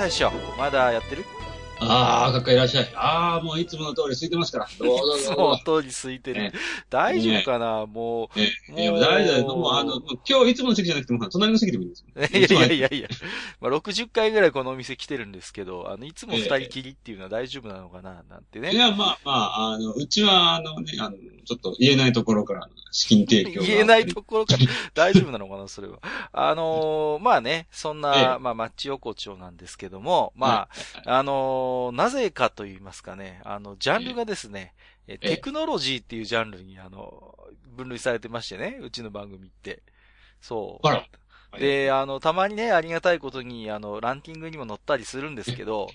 [0.00, 1.26] 大将まだやってる？
[1.90, 2.92] ああ、かっかいらっしゃい。
[2.94, 4.68] ああ、もういつもの通り空いてますから。
[4.78, 5.24] どうぞどうぞ。
[5.64, 6.52] その通り空いてる。
[6.88, 8.40] 大丈夫かな、もう。
[8.40, 9.56] ええ、いや、大丈夫。
[9.56, 12.10] もう、あの、今日いつもの席じゃなくても、隣の席でもいいんですよ。
[12.56, 13.08] いやいやいやいや。
[13.60, 18.72] まあ、60回ぐらいこのお店来てるんですけど、あの、いつも二人きりっていうのは大丈夫なのかな、なんてね。
[18.72, 23.62] いや、まあまあ、あの、うちは、あのね、あの、ちょっと言えないところから資金提供。
[23.62, 24.60] 言えないところから？
[24.94, 25.98] 大丈夫なのかな、それは。
[26.32, 30.68] あのー、まあね、そんな、まあ、マッチ横丁なんですけども、ま
[31.04, 34.74] あ、あのー、なぜかと言いますかね、あの、ジャンルがですね、
[35.06, 37.36] えテクノロジーっていうジャンルに、あの、
[37.76, 39.82] 分類されてましてね、うちの番組って。
[40.40, 40.86] そう。
[40.86, 41.06] あら。
[41.58, 45.88] で、あの、たまにね、ありがたいことに、あの、ランキングにも載ったりするんですけど、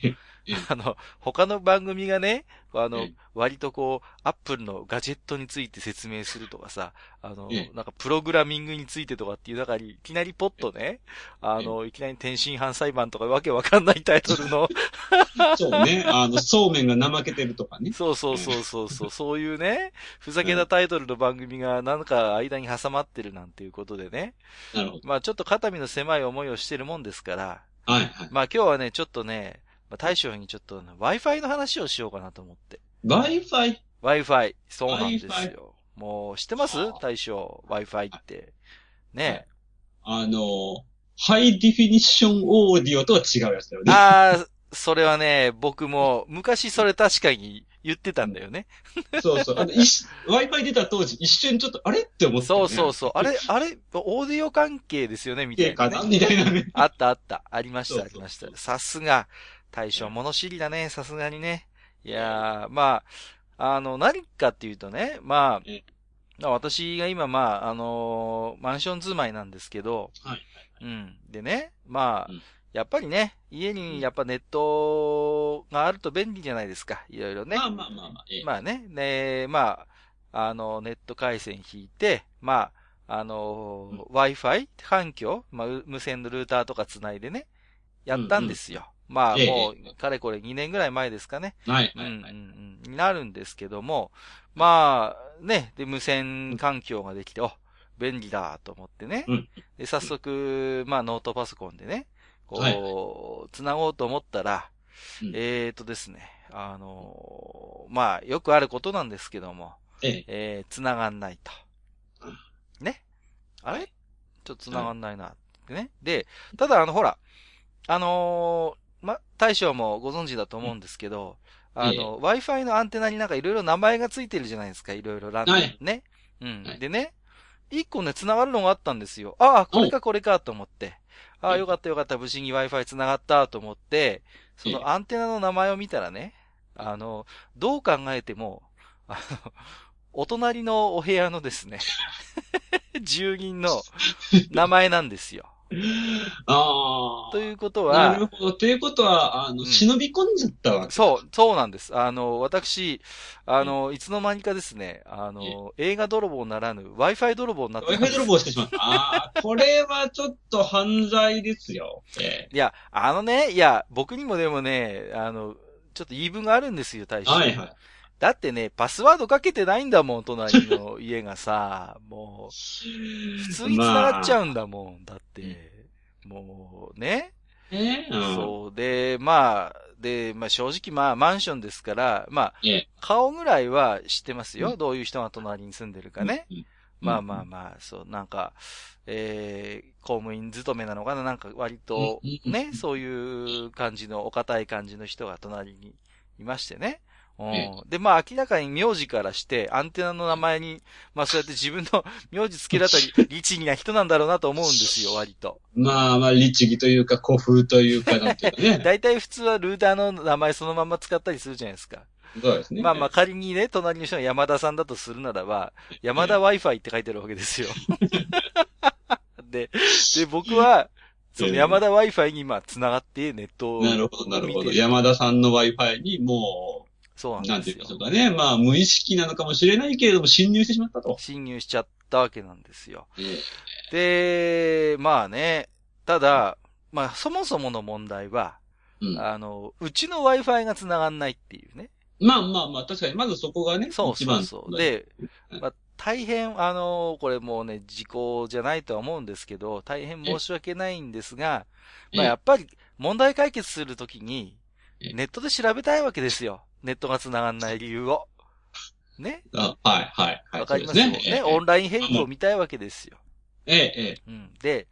[0.70, 11.00] あの、他の番組がね、あの、割とこう、アップルのガジェットについて説明するとかさ、あの、なんかプログラミングについてとかっていう中に、いきなりポッとね、
[11.42, 14.68] あの、いきなり天津飯裁判とかわけわかんないタイトルの。
[15.58, 17.92] そうね、あの、そうめんが怠けてるとかね。
[17.94, 24.34] そうそうそうそうそう、そういうね、ふざけたタイトルの番組がなんか間に挟まってるなんていうことでね。
[24.74, 25.08] なるほど。
[25.08, 28.30] まあちょっと肩身の狭い思いをしてるもんですから、はいはい。
[28.32, 32.80] まあ今日はね、ちょっとね、まあ、大将にちょっと Wi-Fi の話をしようかなと思って。
[33.06, 34.56] Wi-Fi?Wi-Fi。
[34.68, 35.76] そうなんですよ。
[35.96, 36.78] もう、知ってます？
[37.02, 38.54] 大将、Wi-Fi って。
[39.14, 39.46] ね
[40.04, 40.84] あの、
[41.18, 43.94] ハイディフィニッションオーディオとは違うやつだよね。
[43.94, 48.68] ああ、それはね、僕も、昔それ確かに言ってたんだよね。
[49.22, 49.56] そうそう。
[50.28, 53.12] Wi-Fi 出た当時、一瞬ちょっと、あれって思って、ね、そうそうそう。
[53.16, 55.46] あれ、あれ、オーディオ関係ですよね？
[55.46, 56.10] みたいな、ね。
[56.10, 56.68] みたいなね。
[56.74, 57.44] あったあった。
[57.50, 58.48] ありました、ありました。
[58.56, 59.30] さすが。
[59.76, 61.68] 大将物知りだね、さすがにね。
[62.06, 63.04] いやー、ま
[63.58, 65.62] あ、あの、何かっていうとね、ま
[66.42, 70.42] あ、私が今、まあ、あのー、マンション住まいなんですけど、はい。
[70.82, 71.18] うん。
[71.30, 72.42] でね、まあ、うん、
[72.72, 77.04] やっぱりね、家にやっぱネットがあると便利じゃないですか。
[77.10, 77.58] いろいろね。
[77.58, 78.26] まあまあまあまあ。
[78.30, 79.86] ええ、まあね、ね、ま
[80.32, 82.72] あ、あの、ネット回線引いて、ま
[83.08, 87.48] あ、あの、うん、Wi-Fi 環境、まあ、無線のルーターとか繋いでね、
[88.06, 88.90] やったんですよ。
[89.08, 91.56] まあ、もう、かれこれ2年ぐらい前ですかね。
[91.66, 91.94] はい。
[91.96, 94.12] うん、うん、になるんですけども、
[94.56, 97.52] まあ、ね、で、無線環境ができて、お、
[97.98, 99.26] 便利だと思ってね。
[99.28, 102.08] うん、で、早速、まあ、ノートパソコンでね、
[102.48, 104.70] こう、はい、繋ごうと思ったら、
[105.22, 111.52] うん、えーとですね、あのー、まあ、よくあることなんですけども、えええー、繋がんないと。
[112.80, 113.02] ね？
[113.62, 113.92] あれ？
[114.44, 115.36] ちょっと繋がんないな
[115.70, 115.90] ね。
[116.02, 116.28] で、
[116.58, 117.18] ただ、あの、ほら、
[117.88, 121.38] あのー、ま、大将もご存知だと思うんですけど、
[121.76, 126.04] うん、あの、Wi-Fi のアンテナになんかいろいろ名前がついてるじゃないですか、いろいろラン、はい、ね。
[126.42, 126.80] うん、はい。
[126.80, 127.14] でね、
[127.70, 129.36] 一個ね、繋がるのがあったんですよ。
[129.40, 130.98] ああ、これかこれかと思って。
[131.42, 134.24] ああ、よかったよかった、無事に Wi-Fi 繋がったと思って、
[134.58, 136.34] そのアンテナの名前を見たらね、
[136.76, 138.64] あの、どう考えても、
[139.08, 139.54] あの、
[140.14, 141.80] お隣のお部屋のですね
[143.02, 143.82] 住人の
[144.52, 145.52] 名前なんですよ。
[146.46, 147.32] ああ。
[147.32, 148.12] ということは。
[148.12, 148.54] なるほど。
[148.54, 151.96] ということは、あの、うん、忍び込んじゃったわけそう、そうなんです。
[151.96, 153.02] あの、私、
[153.46, 158.78] あの、いつの間にかですね、あの、映画泥棒ならぬ Wi-Fi 泥棒になって Wi-Fi 泥棒してしまった。
[158.80, 162.04] ああ、これはちょっと犯罪ですよ。
[162.20, 165.56] えー、いや、あのね、いや、僕にもでもね、あの、
[165.94, 167.32] ちょっと言い分があるんですよ、大将。
[167.32, 167.74] はいはい。
[168.20, 172.54] だってね、パスワードかけてないんだもん、隣の家がさ、 もう、
[173.44, 175.88] 普通に繋がっちゃうんだもん、だって。
[176.26, 177.34] もうね。
[177.72, 178.76] えー、そう。
[178.76, 182.54] で、まあ、で、まあ正直まあマンションですから、まあ、
[183.02, 184.78] 顔ぐらいは知ってますよ。
[184.78, 186.48] どういう人が隣に住んでるかね。
[187.02, 188.54] まあまあまあ、そう、なんか、
[189.06, 191.24] えー、公務員勤めなのかな？
[191.24, 195.96] なんか割と、ね、そういう感じの、お堅い感じの人が隣に
[196.40, 197.02] いましてね。
[197.38, 197.90] うん。
[197.90, 200.82] で、まあ明らかに名字からして、アンテナの名前に、
[201.14, 205.60] まあそうやって自分の 名字付けだったり、 律儀な人なんだろうなと思うんですよ、割と。
[205.76, 208.80] まあまあ、律儀というか、古風というか、なんていうかね。
[208.84, 212.04] 大体普通はルーターの名前そのまま使ったりするじゃないですか。
[212.42, 212.82] そうですね。
[212.82, 217.68] まあまあ仮にね、隣の人が山田さんだとするならば、山田 Wi-Fi って書いてあるわけですよ。
[219.50, 219.70] で、
[220.16, 220.90] で、僕は、
[221.34, 224.72] その山田 Wi-Fi に今繋がってネットをなるほど、なるほど。
[224.72, 226.85] 山田さんの Wi-Fi にも
[227.16, 228.00] そうう、なですよなんんて言いましょう。
[228.00, 228.30] かね。
[228.30, 231.18] まあ、無意識なのかもしれないけれども、侵入してしまったと。
[231.20, 233.08] 侵入しちゃったわけなんですよ。
[233.18, 235.70] えで、まあね、
[236.06, 236.58] ただ、
[236.92, 238.60] まあそもそもの問題は、
[239.02, 241.90] えうんあの、うちの Wi-Fi が繋がんないっていうね。
[242.20, 245.06] まあまあまあ、確かに、まずそこがね、そうそうそう。、で、
[245.50, 251.66] まあ、大変、あの、これもうね、時効じゃないとは思うんですけど、大変申し訳ないんですが、
[252.14, 254.58] まあ、やっぱり問題解決するときに、
[255.02, 256.64] えネットで調べたいわけですよ。
[256.86, 258.28] ネットが繋がんない理由を。
[259.18, 259.44] ね？
[259.56, 260.62] あはい、はい、はい。
[260.62, 261.06] わかりますよ。
[261.06, 263.18] そうですねオンライン変更を見たいわけですよ。
[263.66, 264.54] ええ、ええ、うん。
[264.62, 264.88] で、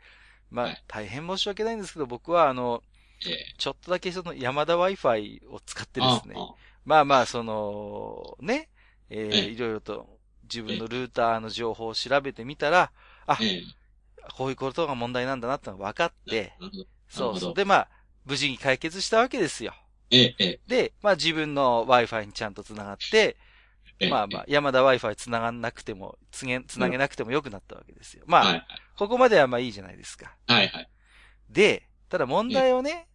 [0.50, 2.82] まあはい、大変申し訳ないんですけど、僕はあの、
[3.28, 3.46] ええ。
[3.58, 6.34] ちょっとだけその山田 Wi-Fi を使ってですね。
[6.36, 6.56] あ
[6.86, 8.70] まあまあ、その、ね、
[9.10, 12.92] えええー、いろいろと自分のルーターの情報を調べてみたら、
[13.28, 13.64] あえ、え。
[14.36, 16.54] こういうことが問題なんだなってのが分かって、
[17.10, 17.54] そうそう。
[17.54, 17.90] で、まあ、
[18.26, 19.74] 無事に解決したわけですよ。
[20.12, 20.60] ええ、ええ。
[20.68, 23.38] で、まあ自分の Wi-Fi にちゃんと繋がって、
[24.00, 28.24] ええまあまあ、山田 Wi-Fi 繋がんなくても、つげ、繋げなくても良くなったわけですよ。
[28.28, 28.66] まあ、はい、
[28.98, 30.36] ここまではまあいいじゃないですか。
[30.48, 30.90] はい、はい。
[31.50, 33.08] で、ただ問題をね、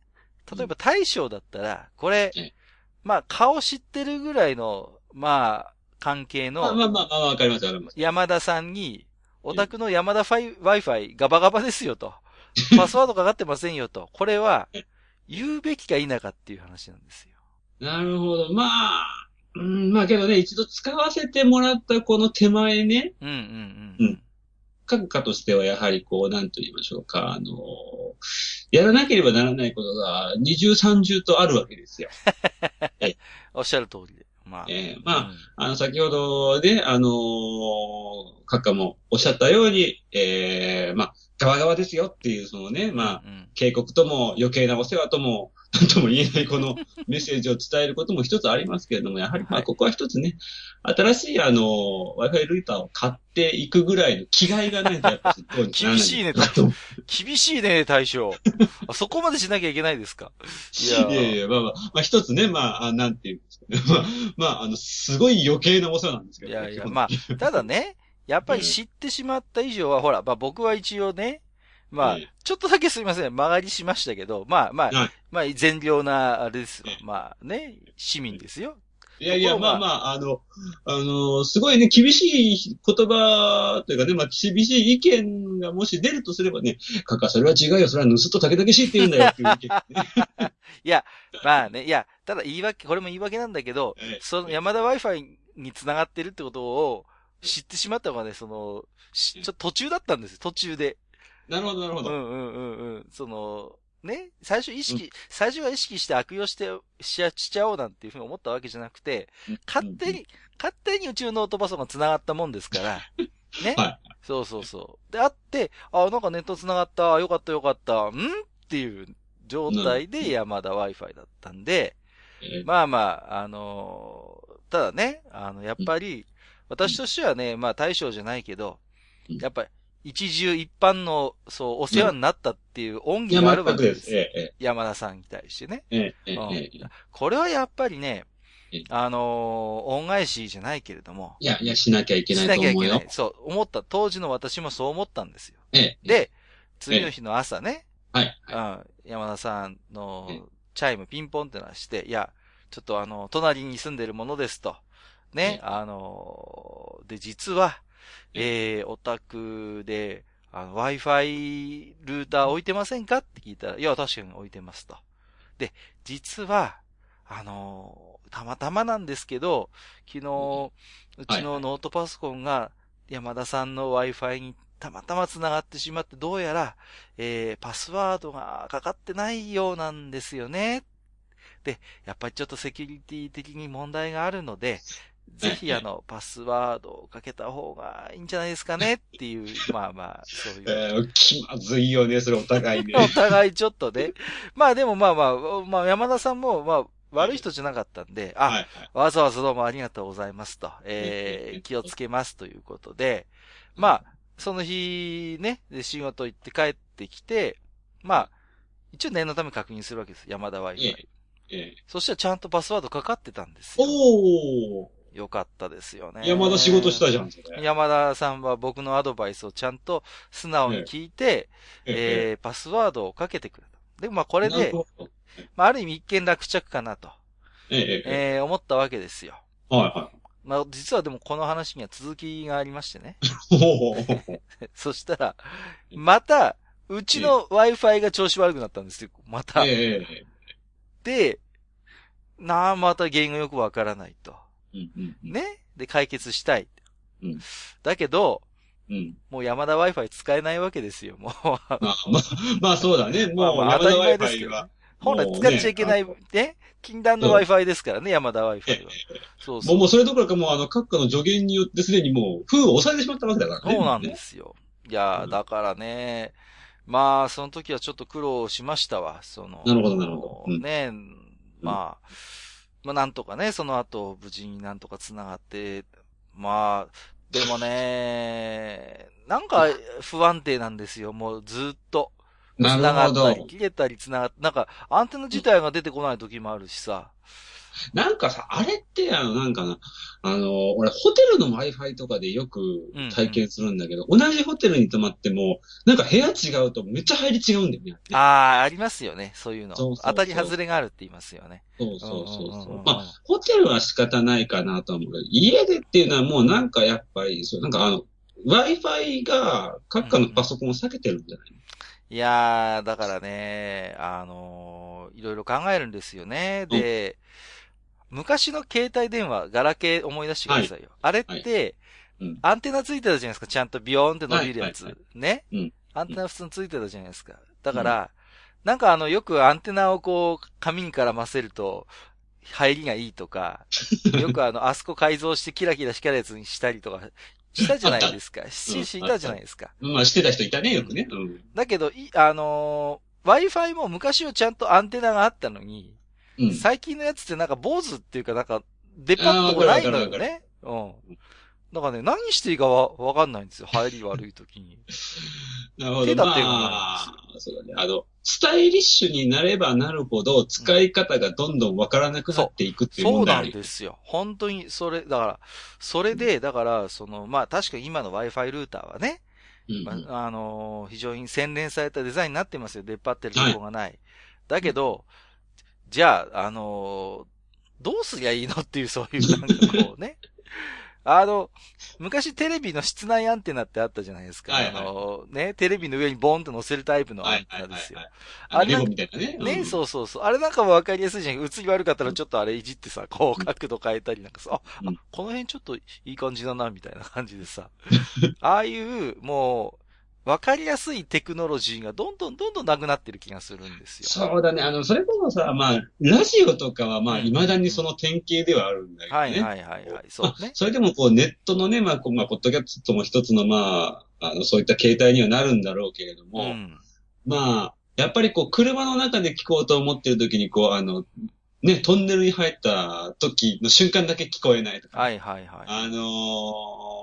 [0.56, 2.54] 例えば大将だったら、これええ、
[3.02, 7.94] まあ顔知ってるぐらいの、まあ、関係まあのまあまあまあ、わかります、わかります。
[7.98, 9.06] 山田さんに、
[9.42, 12.14] お宅の山田ファイ Wi-Fi ガバガバですよと。
[12.76, 14.08] パスワードかかってませんよと。
[14.12, 14.68] これは、
[15.28, 17.38] 言うべきか否かっていう話なんですよ。
[17.80, 18.52] なるほど。
[18.52, 23.34] まあ、うん、まあけどね、一度使わせてもらったこの手前ね、うんうん
[23.98, 24.06] うん。
[24.06, 24.22] うん
[24.88, 27.52] 閣下としてはやはりこう、なんと言いましょうか、あの、
[28.72, 32.08] やらなければならないことが二重三重とあるわけですよ。
[33.52, 34.27] おっしゃる通りで。
[34.48, 34.66] まあ。
[34.68, 37.08] ええまあうんあの、先ほどね、あの
[38.46, 46.76] 閣下もおっしゃったように、ええまあ、側側ですよっていう、そのね、まあ、うん警告とも余計なお世話とも、なんとも言えないこの
[47.08, 50.36] メッセージを伝えることも一つありますけれども、やはりまはいあここは一つね、
[50.82, 51.60] 新しいあの、
[52.18, 56.32] Wi-Fi ルーターを買っていくぐらいの気概がないとやっぱり厳しいね
[57.06, 58.34] 厳しいね、大将。
[58.88, 60.32] あそこまでしなきゃいけないですか？
[60.80, 63.80] いやういやいや、まあまあ、まあ一つね、まあ、あなんていうんですかね。
[63.86, 64.04] まあ、
[64.36, 71.40] まあ、あの、すごい余計なお世話なんですけど、いやいや、まあ、ただね、やっぱり知ってしまった以上は、ほら、まあ僕は一応ね、
[71.90, 77.04] まあええ、ちょっとだけすいません、曲がりしましたけど、まあまはいあ、まあ、善良な、あれですよええ。
[77.04, 78.76] まあね、市民ですよ。
[79.20, 80.42] いやいや、まあまあ、あの、
[80.84, 89.68] あの、すごいね、厳しい言葉というかね、まあ、厳しい意見がもし出るとすればね、かか、それは違うよ、それは盗っと竹々しいって言うんだよって いう意見、
[90.84, 91.04] ね。
[91.42, 95.24] まあね、いや、ただ言い訳、これも言い訳なんだけど、ええその山田 Wi-Fi
[95.56, 97.06] に繋がってるってことを
[97.42, 100.96] 知ってしまったのがね、その、しちょっと途中だったんですよ、途中で。
[101.48, 102.10] なるほど、なるほど。
[102.10, 103.06] うんうんうんうん。
[103.10, 109.28] その、ね、最初意識、最初は意識して悪用して、しちゃしちゃおうなんていうふうに思ったわけじゃなくて、
[109.66, 110.26] 勝手に、
[110.58, 113.00] 勝手に宇宙ノートパソコンが繋がったもんですから、
[113.64, 113.74] ね。
[113.76, 113.98] はい。
[114.22, 115.12] そうそうそう。
[115.12, 118.08] で、あって、あ、なんかネット繋がった、よかったよかった、ん？
[118.08, 119.06] っていう
[119.46, 121.96] 状態で山田 Wi-Fi だったんで、
[122.42, 122.64] ええ。
[122.64, 122.98] まあま
[123.30, 126.26] あ、あのーただね、あの、やっぱり、
[126.68, 128.78] 私としてはね、まあ大将じゃないけど、
[129.30, 129.38] うん。
[129.38, 129.68] やっぱり、
[130.04, 133.76] 一重一般の、そう、お世話になったっていう恩義があるわ。
[133.76, 134.20] けですすよ。
[134.20, 135.84] ええ、山田さんに対してね。
[135.90, 136.80] ええ、ええ、うんええ。
[137.10, 138.24] これはやっぱりね
[138.70, 143.14] ええ、あのー恩返しじゃないけれども、いや、いや、しなきゃいけなしいと思うよなきゃいけない。。
[143.14, 143.82] そう、思った。
[143.82, 145.58] 当時の私もそう思ったんですよ。
[145.72, 145.98] ええ。
[146.02, 146.30] で、
[146.78, 148.38] 次の日の朝ね、はい。
[148.48, 150.42] うん、山田さんのええ
[150.74, 152.32] チャイムピンポンって鳴らして、いや、
[152.70, 154.76] ちょっとあの、隣に住んでるものですと。
[155.32, 157.82] ねえ、あの、で、実は、
[158.34, 163.18] えー、お宅で、あの、Wi-Fi ルーター置いてませんか？
[163.18, 164.96] って聞いたら、いや、確かに置いてますと。
[165.58, 165.72] で、
[166.04, 166.78] 実は、
[167.26, 169.70] あの、たまたまなんですけど、
[170.06, 170.72] 昨日、
[171.18, 172.70] うちのノートパソコンが
[173.08, 176.76] 山田さんの Wi-Fi にたまたま繋がってしまって、どうやら、
[177.16, 180.84] えー、パスワードがかかってないようなんですよね。
[181.64, 184.80] で、やっぱりちょっとセキュリティ的に問題があるので、
[185.36, 190.64] ぜひあの、パスワードをかけた方がいいんじゃないですかねっていう、 まあまあ、そういう。
[190.66, 192.94] えー、気まずいよね、それお互いね。
[192.98, 194.12] お互いちょっとね。
[194.54, 198.66] まあでもまあまあ、まあ山田さんも、まあ、悪い人じゃなかったんで、あ、はい、はい。
[198.92, 203.26] わざわざどうもありがとうございますと、えー、 気をつけますということで、
[203.76, 204.04] まあ、
[204.36, 207.58] その日ね、で仕事行って帰ってきて、
[208.02, 208.30] まあ、
[208.92, 210.24] 一応念のため確認するわけです。
[210.28, 210.58] 山田。
[210.76, 211.08] え
[211.50, 211.76] ええ。
[211.86, 213.86] そしたらちゃんとパスワードかかってたんですよ。
[213.86, 214.97] おー。
[215.18, 216.22] よかったですよね。
[216.24, 217.62] 山田仕事したじゃん、それ。
[217.62, 221.48] 山田さんは僕のアドバイスをちゃんと素直に聞いて、
[221.84, 224.02] ええーパスワードをかけてくれた。
[224.02, 224.72] で、まあこれで
[225.56, 227.10] まあある意味一見落着かなと、
[227.70, 229.34] ええ、思ったわけですよ。
[229.68, 230.10] はいは
[230.44, 233.16] まあ実はでもこの話には続きがありましてね。
[234.74, 235.36] そしたら、
[235.90, 236.56] また、
[236.88, 239.10] うちの Wi-Fi が調子悪くなったんですよ。
[239.26, 239.66] また。
[239.66, 240.26] ええ、ええ。
[241.02, 241.38] で、
[242.38, 244.37] なあ、また原因がよくわからないと。
[244.74, 245.32] うんうんうん。
[245.32, 245.44] ね？
[245.76, 246.68] で、解決したい。
[247.22, 247.38] うん
[247.82, 248.42] だけど、
[248.90, 249.16] うん。
[249.30, 251.32] もう山田 Wi-Fi 使えないわけですよ、もう。
[251.44, 252.24] まあ、まあ、
[252.60, 253.26] まあそうだね。
[253.26, 254.68] もう、まあまあ当たり前ですけどねは。
[255.00, 256.56] 本来使っちゃいけない、もね？
[256.82, 258.90] 禁断の Wi-Fi ですからね、山田 Wi-Fi は。
[259.38, 259.74] そうそう。
[259.74, 263.76] もう、もうそれどころかもう、あの、閣下の助言によってすでにもう、封を押さえてしまったわけだからね。
[263.76, 264.54] そうなんですよ。
[264.88, 266.32] いやだからね、
[266.86, 269.62] まあ、その時はちょっと苦労しましたわ、その。
[269.66, 270.90] なるほどなるほどうんね
[271.60, 272.08] まあ、
[272.84, 275.84] まあ、なんとかね、その後、無事になんとか繋がって、
[276.34, 276.92] まあ、
[277.30, 279.66] でもね、なんか
[280.00, 282.12] 不安定なんですよ、もうずっと。
[282.58, 283.46] な繋がったり、。
[283.46, 287.10] 切れたり繋がっなんか、アンテナ自体が出てこない時もあるしさ。
[287.92, 289.78] なんかさ、あれって、あの、なんかな、
[290.22, 292.60] あの、俺、ホテルの Wi-Fi とかでよく
[293.14, 297.98] 体験するんだけど、同じホテルに泊まっても、なんか部屋違うとめっちゃ入り違うんだよね。
[298.12, 299.76] ああ、ありますよね、そういうの。
[299.76, 301.62] そうそうそう当たり外れがあるって言いますよね。
[301.78, 302.64] そうそうそううんうんうんうん。
[302.64, 308.02] そうまあ、ホテルは仕方ないかなと思うけど、家でっていうのはもうなんかやっぱり、そうなんかあの、
[308.46, 311.54] Wi-Fi が各家のパソコンを避けてるんじゃない
[312.10, 316.66] いやー、だからね、あのーいろいろ考えるんですよね。
[316.66, 317.18] で、
[318.10, 320.90] 昔の携帯電話、ガラケー思い出してくださいよ。
[321.02, 323.46] あれって、うんアンテナついてたじゃないですか。
[323.46, 324.92] ちゃんとビヨーンって伸びるやつ。
[325.14, 327.34] ね、うんアンテナ普通についてたじゃないですか。
[327.62, 328.10] だから、
[328.64, 331.86] なんかあの、よくアンテナをこう、紙に絡ませると、
[332.42, 333.66] 入りがいいとか、
[334.20, 337.08] よくあの、あそこ改造してキラキラ光るやつにしたりとか、
[337.52, 338.50] したじゃないですか。
[338.50, 339.72] し、したじゃないですか。
[339.80, 341.06] まあ、してた人いたね、よくね。
[341.10, 341.54] うん。
[341.54, 345.97] だけど、い、あのー Wi-Fi も昔はちゃんとアンテナがあったのに、
[346.38, 346.54] うん。
[346.54, 348.62] 最近のやつってなんか坊主っていうかなんか、
[348.96, 350.42] 出っ張っとこないのよね。
[350.62, 350.92] うん。
[351.72, 353.68] だからね、何していいかわ、わかんないんですよ。
[353.70, 354.78] 入り悪い時に。
[355.76, 356.06] なるほど。
[356.06, 357.74] ま手立てがないあ、そうだね。
[357.76, 363.52] あの、スタイリッシュになればなるほど、使い方がどんどんわからなくなっていくっていうそうなん問題ある。
[363.52, 363.98] ですよ。
[364.02, 365.40] 本当に、それ、だから、
[365.78, 369.20] それで、だから、その、まあ確かに今の Wi-Fi ルーターはね、
[369.68, 372.82] うんまあ、あのー非常に洗練されたデザインになってますよ。
[372.84, 373.98] 出っ張ってるとこがない。
[374.48, 375.04] だけど、
[375.88, 377.38] じゃあ、あのー
[377.80, 380.18] どうすりゃいいのっていう、そういう、なんかこうね。
[381.04, 381.48] あの、
[381.98, 384.52] 昔テレビの室内アンテナってあったじゃないですか。
[384.52, 388.00] はいはいあのーね、テレビの上にボンと乗せるタイプのアンテナですよ。
[388.50, 389.36] あれみたいなね。
[389.38, 390.22] ね、うんそうそうそう。
[390.24, 391.42] あれなんかもわかりやすいじゃん。
[391.42, 397.70] 映り悪かったらちょっとあれいじってさ、こう角度変えたりなんかさ、あ、うんあこの辺ちょっといい感じだな、みたいな感じでさ。
[398.42, 399.84] ああいう、もう、
[400.28, 404.28] わかりやすいテクノロジーがどんどんどんどんなくなってる気がするんですよ。
[404.28, 404.60] そうだね。
[404.60, 409.20] あの、それこそさ、まあ、ラジオとかはまあ、うん未だにその典型ではあるんだけどね。
[409.20, 410.04] はいはいはいはい。
[410.10, 410.50] そうね。
[410.54, 416.78] それでもこうネットのね、まあ、こうまあ、ポッドキャストも一つのまあ、あの、そういった形態にはなるんだろうけれども、うん。
[417.24, 421.06] まあ、やっぱりこう、車の中で聞こうと思ってる時に、こう、あの、
[421.62, 424.98] ね、トンネルに入った時の瞬間だけ聞こえないとか。
[425.00, 425.64] はいはいはい。
[425.66, 426.98] あのー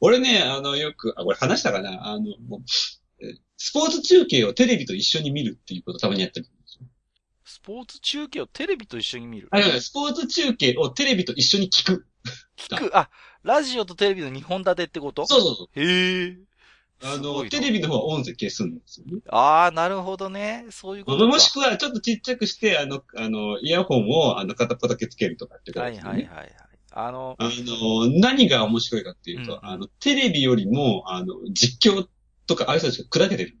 [0.00, 2.06] 俺ね、あの、よく、あ、これ話したかな？
[2.06, 2.24] あの、
[3.58, 6.86] スポーツ中継をテレビと一緒に見るっていうことをたまにやってるんですよ。
[7.44, 9.48] スポーツ中継をテレビと一緒に見る？
[9.50, 12.06] あ、いやスポーツ中継をテレビと一緒に聞く。
[12.56, 13.10] 聞く、あ、
[13.42, 15.26] ラジオとテレビの2本立てってこと？
[15.26, 15.80] そうそうそう。
[15.80, 16.36] へえ。
[17.04, 19.22] あの、テレビの方は音声消すんですよね。
[19.28, 20.66] ああ、なるほどね。
[20.70, 21.26] そういうことか。
[21.26, 26.24] もしくは、ちょっとちっちゃくして、あの、あの、イヤホンを、あの、片っぽだけつけるとかってことはいですよね。
[26.24, 26.52] はいはいはい。
[26.94, 32.06] あの、あの、何が面白いかっていうと、うんあの、テレビよりも、あの、実況
[32.46, 33.56] とか、ああいう人たちが砕けてる。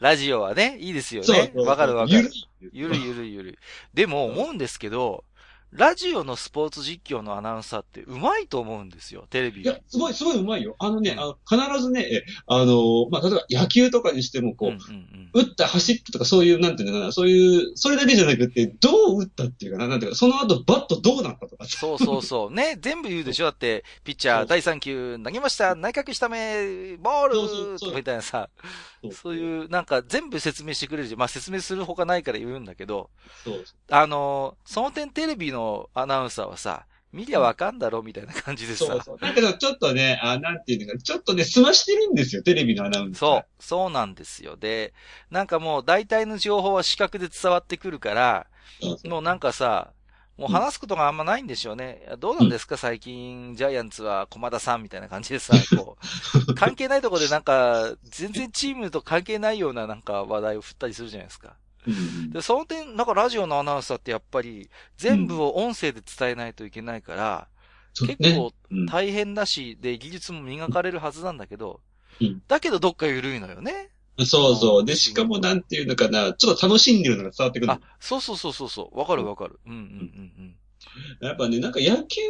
[0.00, 1.52] ラジオはね、いいですよね。
[1.54, 2.30] わかるわかる。
[2.60, 3.58] ゆゆるゆるゆる。
[3.94, 5.24] でも思うんですけど、
[5.74, 9.62] ラジオのスポーツ実況のアナウンサーってうまいと思うんですよ、テレビ。
[9.62, 10.76] いや、すごい、すごい上手いよ。
[10.78, 21.76] あのね、うんあの必ずね、えあの、まあ、例えば野球とかにしても、こう、うんうんうん打った走ったとかそういう、なんていうのかな、そういう、それだけじゃなくて、どう打ったっていうかな、なんていうか、その後バットどうなったとかさ。
[21.76, 22.52] そうそうそう。
[22.52, 28.48] ね、全部言うでしょだって、ピッチャー第3球投げました、内角下目、ボールそうそうみたいなさ、
[29.12, 31.18] そういう、なんか全部説明してくれるじゃん。
[31.18, 33.10] まあ説明するほかないから言うんだけど、
[33.42, 35.63] そうあの、その点テレビの
[35.94, 38.86] アナウンサーはさ、見りゃわかんだろみたいな感じでさ。
[38.86, 39.18] そうそう。
[39.18, 43.18] だけど、ちょっとね、あなんていうのか、ちょっとね、済ましてるんですよ、テレビのアナウンス。
[43.18, 44.56] そう、そうなんですよ。
[44.56, 44.92] で、
[45.30, 48.46] なんかもう大体の情報は視覚で伝わってくるから、
[48.80, 49.92] そうそうもうなんかさ、
[50.36, 52.02] もう話すことがあんまないんでしょうね。
[52.18, 55.96] どうなんですか最近、ジャイアンツは駒田さんみたいな感じでさ、 こ
[56.48, 61.54] う、関係ないところでなんか、全然チームと関係ないようななんか話題を振ったりするじゃないですか。
[61.86, 67.48] うんで、その点、なんかラジオのアナウンサーってやっぱり、全部を音声で伝えないといけないから、
[67.92, 71.80] そうね結構うん大変だし、で、技術も磨かれるはずなんだけど
[72.20, 73.90] うん、だけどどっか緩いのよね。
[74.24, 74.84] そうそう。
[74.84, 78.98] で、しかもなんていうのかな、ちょっと楽しんでるのが伝わってくるあ。、そうそうそうそうそう。
[78.98, 79.58] わかるわかる。
[79.66, 80.56] うんうんうん
[81.20, 82.20] やっぱね、なんか野球、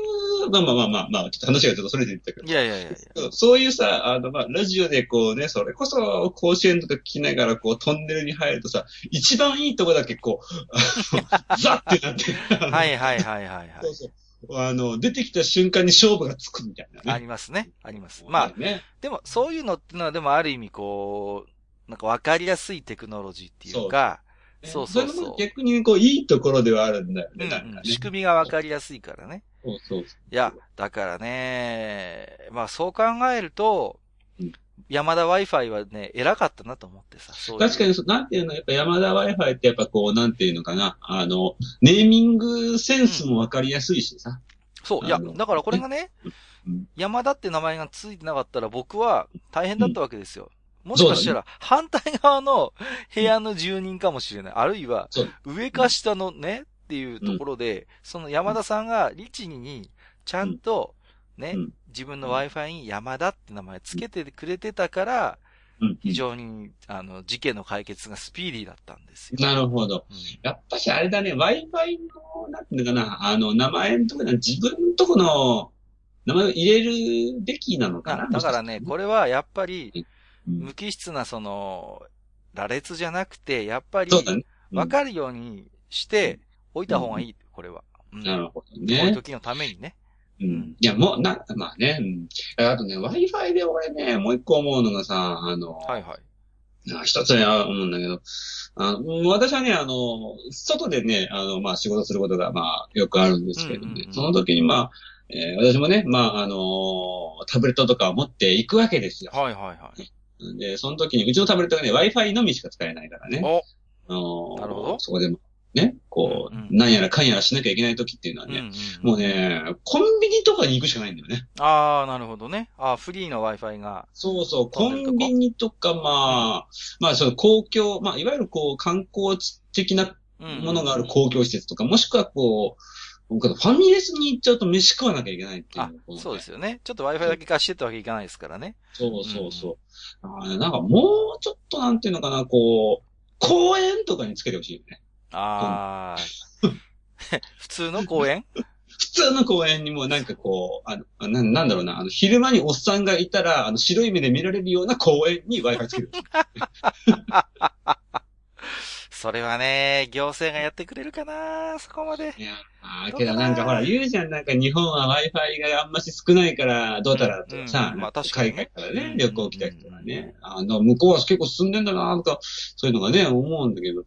[0.50, 2.46] まあまあまあまあ、まあ、ちょっと話がちょっとそれていったけうん。
[2.46, 2.52] ど。
[2.52, 2.90] いやいやいや。
[3.30, 11.14] そういうさ、あの、まあ、ラジオでこうね、それこそ甲子園とか聞きながらこうトンネルに入るとさ、一番いいとこだけこう、
[11.60, 12.32] ザッってなって。
[12.32, 13.70] はいはいはいはいはい。
[13.82, 14.12] そうそう。
[14.52, 17.12] あの、出てきた瞬間に勝負がつくみたいなね。
[17.12, 17.70] ありますね。
[17.82, 18.24] あります。
[18.28, 24.22] まあ、ね、でもそういうのってのはでもある意味こう、なんかわかりやすいテクノロジーっていうか、
[24.64, 29.42] そうそうそうれも逆にこう、いいところではあるんだよね、うん仕組みがわかりやすいからね。
[29.64, 33.02] そうそういや、だからね、まあそう考
[33.32, 34.00] えると
[34.40, 34.52] うん、
[34.88, 37.32] 山田 Wi-Fi はね、偉かったなと思ってさ。
[37.32, 44.40] そう確かにそう、なんていうの、やっぱ山田 Wi-Fi ってやっぱこう、なんていうのかな、あの、ネーミングセンスもわかりやすいしさ。
[44.82, 46.10] そう、いやだからこれがね
[46.66, 50.50] うん、山田って名前がついてなかったら僕は大変だったわけですよ。
[50.84, 52.72] もしかしたら反対側の
[53.14, 54.52] 部屋の住人かもしれない。
[54.54, 55.08] あるいは
[55.44, 59.90] 上か下のねっていうところで、その山田さんが律儀に
[60.24, 60.94] ちゃんと
[61.36, 65.38] ねうん、自分の Wi-Fi に山田って名前つけてくれてたから、
[65.80, 65.98] うん。
[66.00, 69.38] 非常に、あの、事件の解決がスピーディーだったんですよ。
[69.40, 70.06] なるほど。
[70.08, 70.16] うん。
[70.42, 75.72] やっぱしあれだね、Wi-Fi の、なんていうのかな、あの、名前のところ自分のとこの
[76.26, 76.82] 名前を入れ
[77.34, 78.28] るべきなのかあな。
[78.30, 80.06] だからね、これはやっぱり、うん
[80.46, 82.02] 無機質なその、
[82.54, 84.10] 羅列じゃなくて、やっぱり、
[84.72, 86.40] わかるようにして、
[86.74, 87.82] 置いた方がいい、これは。
[88.12, 89.12] うんなるほどこういうね。
[89.12, 89.96] 時のためにね。
[90.40, 90.76] うん。
[90.78, 91.98] いや、もう、な、まあね。
[92.00, 92.28] うん
[92.64, 96.18] あとね、Wi-Fi で俺ね、もう一個思うのがさ、あの、はいはい。
[96.94, 98.20] あ一つは思うんだけど、
[98.76, 99.94] あのうん私はね、あの、
[100.50, 104.90] 外でね、あの、まあ仕事することが、まあよくあるんですけどね、その時にまあ、
[105.30, 106.56] えー私もね、まああの、
[107.46, 109.30] タブレットとかを持っていくわけですよ。
[109.34, 110.12] はいはいはい。
[110.58, 113.40] で、その時に、うちのタブレットがね、Wi-Fi のみしか使えないからね。
[114.08, 115.38] お、なるほどそこでも、
[115.74, 121.46] ね、こう、うんうんなんやらかんやらしなきゃいけない時っていうのはね、うんうんもうね、コンビニとかに行くしかないんだよね。
[121.58, 122.70] ああ、なるほどね。
[122.78, 124.08] ああ、フリーの Wi-Fi が。
[124.12, 126.68] そうそう、コンビニとか、まあ、
[127.00, 132.82] まあ、その公共、まあ、いわゆるこう、観光地的なものがある公共施設とか、もしくはこう、
[133.28, 136.80] 僕ファミレスに行っちゃうと飯食わなきゃいけないっていうそうですよね。
[136.84, 138.76] ちょっと Wi-Fi だけ貸してってわけいかないですからね。
[138.92, 139.76] そうそうそう。
[140.22, 143.08] あーなんかもうちょっとなんていうのかな、こう、
[143.38, 145.00] 公園とかにつけてほしいよね。
[145.32, 146.20] ああ。
[147.58, 148.44] 普通の公園？
[148.96, 156.10] 普通の公園にもなんかこう、あの、あななんだろうな、あの、昼間におっさんがいたら、あの、白い目で見られるような公園に Wi-Fi つける。
[159.24, 162.34] それはね、行政がやってくれるかなそこまで。
[162.36, 167.56] いや、あーけどなんかほら、言うじゃん、なんか日本は Wi-Fi があんまし少ないから、どうたらと。
[167.56, 167.98] かさ、うん。
[167.98, 169.16] うんまあ確かに海ね外からね、うん。
[169.16, 174.04] 旅行来た人がね、あの、向こうは結構進んでんだなとか、そういうのがね、思うんだけど、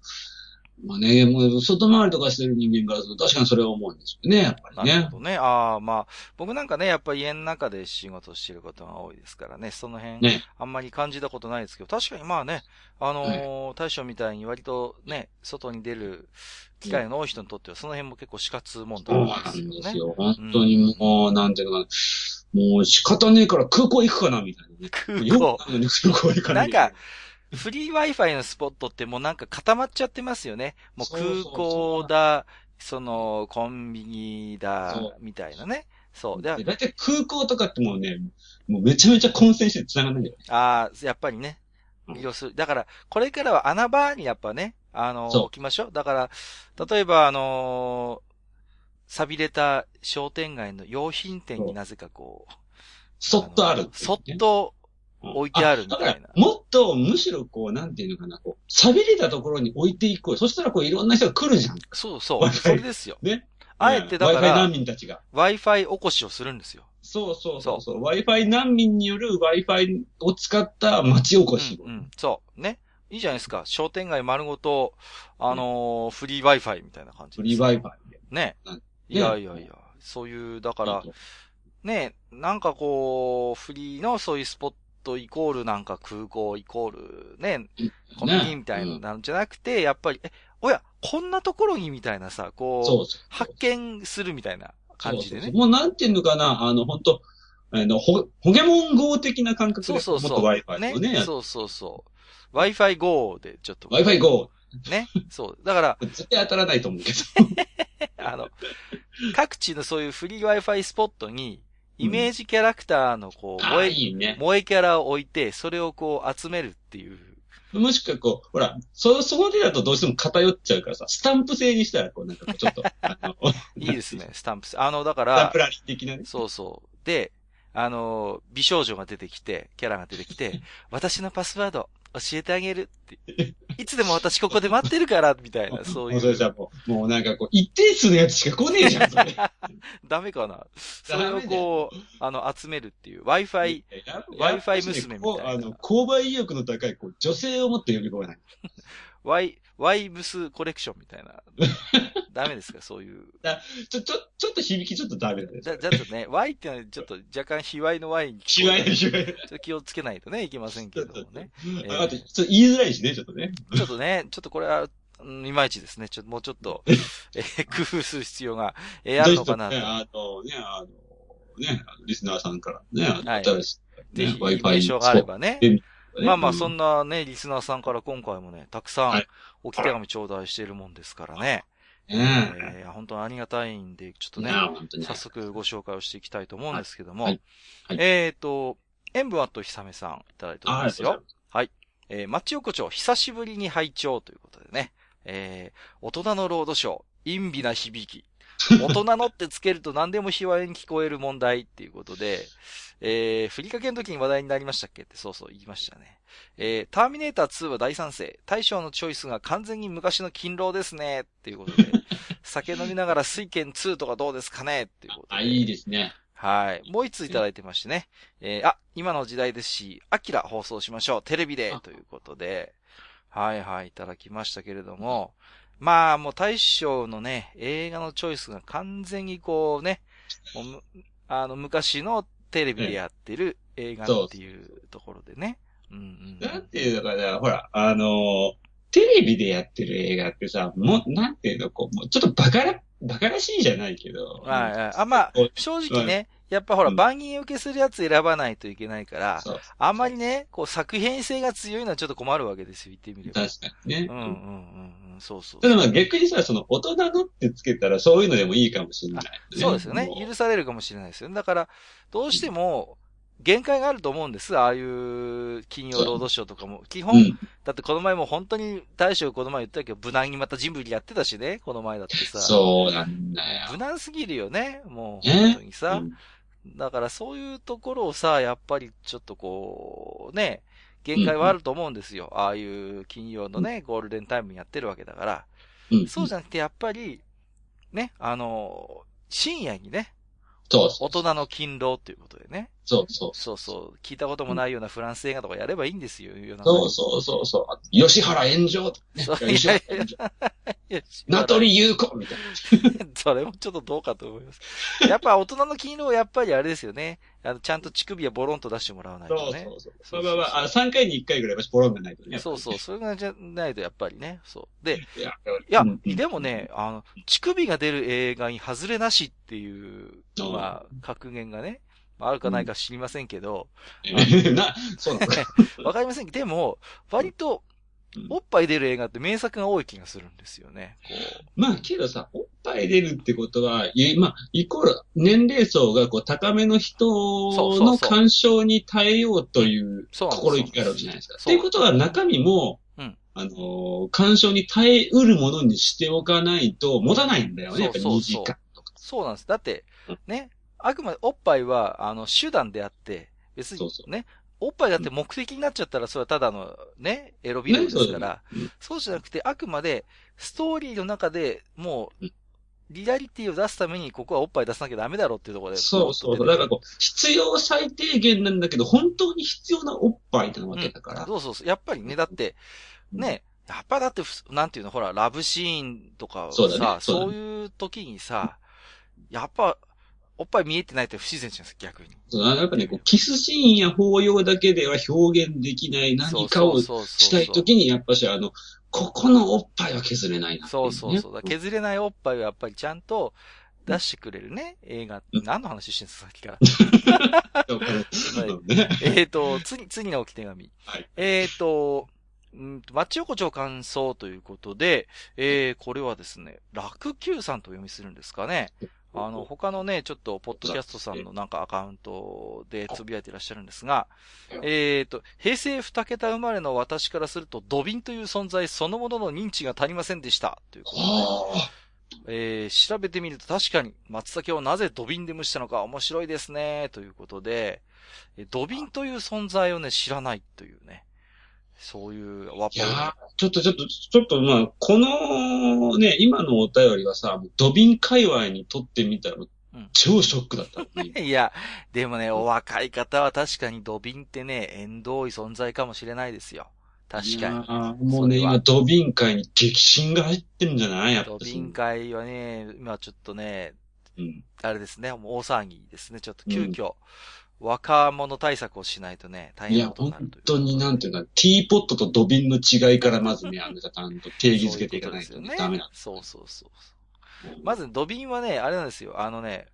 [0.84, 5.10] まあね、もう外回りとかしてる人間からすると確かにそれは思うんですよね、やっぱりねなるほ。
[5.10, 5.38] どね。
[5.38, 10.44] ああ、まあ、僕なんかね、やっぱり家の中で仕事してることが多いですからね、その辺、ね。
[10.58, 12.64] あんまり感じたことないですけど、確かにまあね、
[13.00, 16.30] あのー大将みたいに割とね、外に出る
[16.80, 19.82] 機会の多い人にとっては、その辺も結構死活問そうな題なんんでよね。
[19.82, 20.14] ですすよ。
[20.18, 24.92] 本当にもう、なんていうのかな、もう仕方ねえから空港行くかな、みたいなね。
[24.92, 25.58] 空よ港。
[25.58, 26.94] 空港行かなないんか、
[27.54, 30.76] フリー Wi-Fi のスポットってもうなんか固まっちゃってますよね。
[30.96, 32.46] もう空港だ、
[32.78, 35.88] その、コンビニだそ、みたいなね。
[36.14, 36.42] そう。
[36.42, 38.18] だいたい空港とかってもうね、
[38.68, 40.38] もうめちゃめちゃ混戦して繋がんないんだよ。
[40.50, 41.60] ああ、やっぱりね。
[42.34, 42.56] する。
[42.56, 45.92] だから、これからは穴場にやっぱね、あの、置きましょう。
[45.92, 46.14] だか
[46.76, 48.22] ら、例えばあの
[49.08, 52.54] 錆びれた商店街の用品店になぜかこう、
[53.20, 54.74] そっとあるねそっと
[55.22, 60.38] 置いてあるみたいなだから、もっと、むしろこう、なんていうのかな、こう、錆びれたところに置いていこう。
[60.38, 61.80] そしたらこう、いろんな人が来るじゃん。
[61.94, 63.18] そうそう、 Wi-Fi それですよ。
[63.22, 63.48] ね。
[63.80, 65.22] あえてだか Wi-Fi ら難、民たちが。
[65.34, 66.84] Wi-Fi 起こしをするんですよ。
[67.02, 68.04] そうそうそうそう。
[68.04, 71.80] Wi-Fi 難民による Wi-Fi を使った街おこし。
[71.82, 72.62] うん、うん、そう。
[72.62, 72.80] ね。
[73.10, 73.62] いいじゃないですか。
[73.66, 74.94] 商店街丸ごと、
[75.40, 78.20] あのーフリー Wi-Fi みたいな感じフリーイ Wi-Fi で。
[78.32, 78.84] ねうん。
[79.10, 79.72] いやいやいや。
[80.00, 81.04] そういう、だから、
[81.84, 84.74] ね、なんかこう、フリーのそういうスポッ
[85.08, 87.70] トイコールなんか空港イコールね、
[88.20, 93.18] コミュニティみたいねうんなんじゃなくて、やっぱり、え、おや、こんなところにみたいなさ、こう。
[93.30, 95.52] 発見するみたいな感じでね。
[95.52, 97.22] もうなんていうのかな、あの、本当
[97.72, 100.42] あの、ほ、ホゲモン GO 的な感覚で、そうそうそう。
[100.42, 102.04] もっと Wi-Fi をね、やっそうそうそ
[102.54, 102.58] う。
[102.58, 103.88] Wi-Fi Go でちょっと。
[103.88, 104.52] Wi-Fi GO。
[104.90, 105.08] ね。
[105.30, 105.58] そう。
[105.64, 107.20] だから、 絶対当たらないと思うけど。
[108.18, 108.50] あの、
[109.34, 111.62] 各地のそういうフリー Wi-Fi スポットに、
[111.98, 114.36] イメージキャラクターのこう、ああ、萌え、いいね。
[114.40, 117.18] 萌えキャラを置いて、それをこう集めるっていう。
[117.74, 123.36] もしくはこう、ほら、そ、その手だとどうしても偏っちゃうからさ、スタンプ製にしたら、こう、なんかこうちょっと、 あの、
[123.76, 124.68] いいですね、スタンプ。
[124.76, 126.24] あの、だからスタンプ、ラリー的なね。
[126.26, 127.06] そうそう。
[127.06, 127.32] で、
[127.74, 132.88] あの、美少女が出てきて、キャラが出てきて、 私のパスワード教えてあげるっ
[133.36, 133.56] て。
[133.78, 136.36] いつでも私ここで待ってるから、みたいな、 そういう。
[136.36, 139.36] じゃもう、もうなんかこう、一定数のやつしか来ねえじゃん、それ。
[140.08, 143.24] ダメかなそれをこう、あの、集めるっていう。
[143.24, 148.40] Wi-Fi、や Wi-Fi 娘みたいなあの、購買意欲の高い、こう、女性をもって呼び込まない。
[149.78, 151.42] Y、Y ブスコレクションみたいな。
[152.34, 152.82] ダメですか？
[152.82, 153.26] そういう。
[153.90, 155.62] ちょ、ちょ、ちょっと響きちょっとダメだね。
[155.62, 158.96] じゃ、じゃあちょっとね、Y ってのはちょっと若干卑猥の Y に聞しわいこえる。
[158.96, 159.26] しわい。
[159.26, 161.50] ちょっと気をつけないとね、いけませんけれどもね。
[161.64, 163.52] えーああと、ちょっと言いづらいしね、ちょっとね。
[163.76, 164.88] ちょっとね、ちょっとこれは、
[165.20, 166.10] うんいまいちですね。
[166.10, 166.84] ちょっともうちょっと、
[167.36, 169.76] えー工夫する必要が、えーあるのかなと。
[169.76, 170.88] ね、あの、ね、あの、
[171.76, 173.80] ね、リスナーさんからね、はい新し
[174.14, 175.60] い、ね Wi-Fi があればね。
[176.20, 179.28] ねまあまあ、うそんなね、リスナーさんから今回もね、たくさんはい
[179.64, 181.64] 置き手紙頂戴しているもんですからね。
[182.08, 185.00] ねえー本当にありがたいんで、ちょっとえ。
[185.00, 185.04] ね。
[185.04, 187.26] 早速ご紹介をしていきたいと思うんですけども。
[187.26, 187.42] はい
[187.88, 188.78] はいえっ、と、
[189.14, 191.22] 塩分アットひさめさんいただいておりあますよ。。
[192.10, 194.92] えー、マッチ横丁、久しぶりに拝聴ということでね。
[195.26, 198.24] えー、大人のロードショー、陰微な響き。
[198.82, 202.40] 大人のってつけると何でも卑猥に聞こえる問題っていうことで、
[203.00, 205.04] えー、ふりかけの時に話題になりましたっけ？
[205.04, 206.20] ってそうそう言いましたね。
[206.58, 208.40] えー、ターミネーター2は大賛成。
[208.46, 211.22] 大将のチョイスが完全に昔の勤労ですね。
[211.22, 211.92] っていうことで、
[212.44, 214.84] 酒飲みながら水拳2とかどうですかね？
[214.84, 215.36] っていうことで。
[215.36, 216.14] あ、いいですね。
[216.34, 216.92] はい。
[216.92, 218.08] もう一ついただいてましてね。
[218.42, 221.24] えーあ、今の時代ですし、アキラ放送しましょう。
[221.24, 221.80] テレビであ。
[221.80, 222.74] ということで。
[223.30, 225.34] はいはい、いただきましたけれども。
[225.80, 230.02] まあ、もう大将のね、映画のチョイスが完全にこうね、
[230.56, 230.84] もうむ
[231.28, 235.58] あの、昔のテレビでやってる映画っていうところでね。
[235.92, 238.54] うんうんなんていうのかな、ほら、あの、
[238.92, 244.42] テレビでやってる映画ってさ、もう、なんていうの、こう、もうちょっとバカら、バカらしいじゃないけど。
[244.44, 244.92] はいはい。
[244.96, 249.42] あ、まあ正直ね、やっぱほら、うん万人受けするやつ選ばないといけないから、
[249.78, 253.48] あんまりね、こう作品性が強いのはちょっと困るわけですよ、言ってみれば。
[253.48, 254.08] 確かにね。
[254.10, 259.24] うんうんうんうん、そうそうただまあ逆にさ、その大人のってつけたらそういうのでもいいかもしれない、
[259.58, 260.08] そうですよね。
[260.08, 261.36] も許されるかもしれないですよね。
[261.36, 261.70] だから、
[262.12, 262.98] どうしても、
[263.40, 264.58] 限界があると思うんです。
[264.58, 266.84] ああいう金曜ロードショーとかも。
[266.90, 267.40] 基本、うん。
[267.64, 271.60] だってこの前も本当に大将この前言ったけど、無難にまたジンブリやってたしね。
[271.64, 272.40] この前だってさ。
[272.40, 273.68] そうなんだよ。
[273.72, 274.82] 無難すぎるよね。
[274.88, 276.02] もうね本当にさ。
[276.04, 276.14] うん
[276.76, 280.62] だからそういうところをさ、やっぱりちょっとこう、ね、
[281.08, 282.30] 限界はあると思うんですよ。
[282.34, 285.46] ああいう金曜のね、ゴールデンタイムにやってるわけだから。
[285.90, 287.22] うんそうじゃなくて、やっぱり、
[287.94, 290.14] ね、あの、深夜にね、
[290.70, 292.70] そう大人の勤労ということでね。
[292.88, 293.32] そうそう。
[293.34, 294.00] そうそう。
[294.02, 296.32] 聞いたこともないようなフランス映画とかやればいいんですよ。
[296.64, 297.66] そうそうそうそう。
[297.70, 300.16] あ吉原炎上吉原炎上。
[301.28, 303.06] 名取優子みたいな。
[303.14, 304.62] それもちょっとどうかと思います。
[305.06, 307.20] やっぱ大人の勤労はやっぱりあれですよね。
[307.44, 309.64] あの、ちゃんと乳首はボロンと出してもらわないそうとね。
[309.66, 310.24] そうそう。
[310.24, 312.40] まあまあまあ、あ3回に1回ぐらいはポロンがないとね。
[312.40, 314.40] そうそう、それがじゃないとやっぱりね。
[314.46, 314.86] そう。
[314.86, 315.34] で、いや、
[315.70, 321.82] いやうん、でもね、あの、乳首が出る映画に外れなしっていう、まあ、格言がね、
[322.20, 323.68] あるかないか知りませんけど、
[324.54, 325.28] な、そうなの？
[325.28, 325.46] か。
[325.84, 326.80] わかりませんけど、でも、
[327.12, 327.64] 割と
[328.16, 330.98] うん、おっぱい出る映画って名作が多い気がするんですよね。
[331.04, 331.10] こ
[331.56, 341.36] まあ、けどさ、おっぱい出るってことは、いまあ、イコール、年齢層がこう高めの人の干渉に耐えようという心意気があるわけじゃないですか。
[341.40, 347.84] っていうことは中身も、うんあのー、干渉に耐えうるものにしておかないと持たないんだよね。
[347.84, 348.94] やっぱ2そうそうそう時間とか。
[348.96, 349.48] うそうなんです。
[349.48, 354.26] だってうん、ね、あくまでおっぱいは、あの、手段であって、別にそうそうね、
[354.60, 360.06] おっぱいだって目的になっちゃったら、それはただのね、エロビデオですから、うんそうじゃなくて、あくまで、
[360.38, 362.34] ストーリーの中でもううん、
[362.90, 365.78] リアリティを出すために、ここはおっぱい出さなきゃダメだろうっていうところで。
[365.78, 366.48] そうそうそう。
[366.48, 371.26] だからこう、必要最低限なんだけど、本当に必要なおっぱいなわけだから。
[371.26, 371.68] そうそうそう。
[371.68, 372.56] やっぱりね、だって、
[373.12, 378.58] ね、やっぱだってふ、なんていうの、ほら、ラブシーンとかをさ、そうだねそうだねそういう時にさ、
[379.30, 379.78] やっぱ、
[380.38, 382.10] おっぱい見えてないって不自然じゃないですか、逆に。
[382.30, 388.52] そうやっぱね、こう、キスシーンや抱擁だけでは表現できない何かをしたいときに、やっぱしあの、
[388.90, 391.42] ここのおっぱいは削れないなっていそうそうそう。
[391.42, 393.34] 削れないおっぱいをやっぱりちゃんと
[393.86, 395.24] 出してくれるね、映画。
[395.32, 396.60] うん何の話してんですか、さっきから。
[399.04, 400.72] えっと、次、次の置き手紙。
[400.86, 402.08] はいえっ、と、
[402.54, 408.72] うんと、町横丁感想ということで、えー、これはですね、楽久さんとお読みするんですかね。
[409.26, 414.08] あの、他のね、ちょっと、ポッドキャストさんのなんかアカウントでつぶやいていらっしゃるんですが、
[414.64, 420.62] えっ、と、平成二桁生まれの私からすると、ドビンという存在そのものの認知が足りませんでした。
[420.72, 421.04] ということで、
[421.60, 421.70] は
[422.28, 427.82] えー調べてみると確かに松茸をなぜドビンで蒸したのか面白いですね、ということで、
[428.38, 431.06] えードビンという存在をね、知らないというね、
[431.78, 432.70] そういうワあ。
[432.74, 439.36] いやポーちょっとちょっと、ちょっとまあ、このね、今のお便りはさ、ドビン界隈にとってみたら
[439.74, 441.22] うん、超ショックだったのね。
[441.24, 441.52] いや、
[441.94, 446.68] でもね、お若い方は確かにドビンってね、縁遠い存在かもしれないですよ。
[447.10, 447.50] 確か
[448.00, 448.10] に。
[448.10, 451.14] もうね、それは今、ドビン界に激震が入ってるんじゃない？
[451.14, 453.76] やっぱドしビン会はね、今ちょっとね、
[454.18, 454.44] うん。
[454.64, 456.22] あれですね、もう大騒ぎですね。
[456.22, 456.96] ちょっと急遽、
[457.60, 460.44] 若者対策をしないとね、大いや、変なことに本なるという。
[460.46, 466.72] 当になんていうか、ティーポットとドビンの違いからまずね、 あの、ちゃんと定義づけていかないとそううことねダメなそうそうそうそ
[467.48, 467.62] う。
[467.62, 469.20] んまず、ドビンはね、あれなんですよ。
[469.20, 469.68] あのね、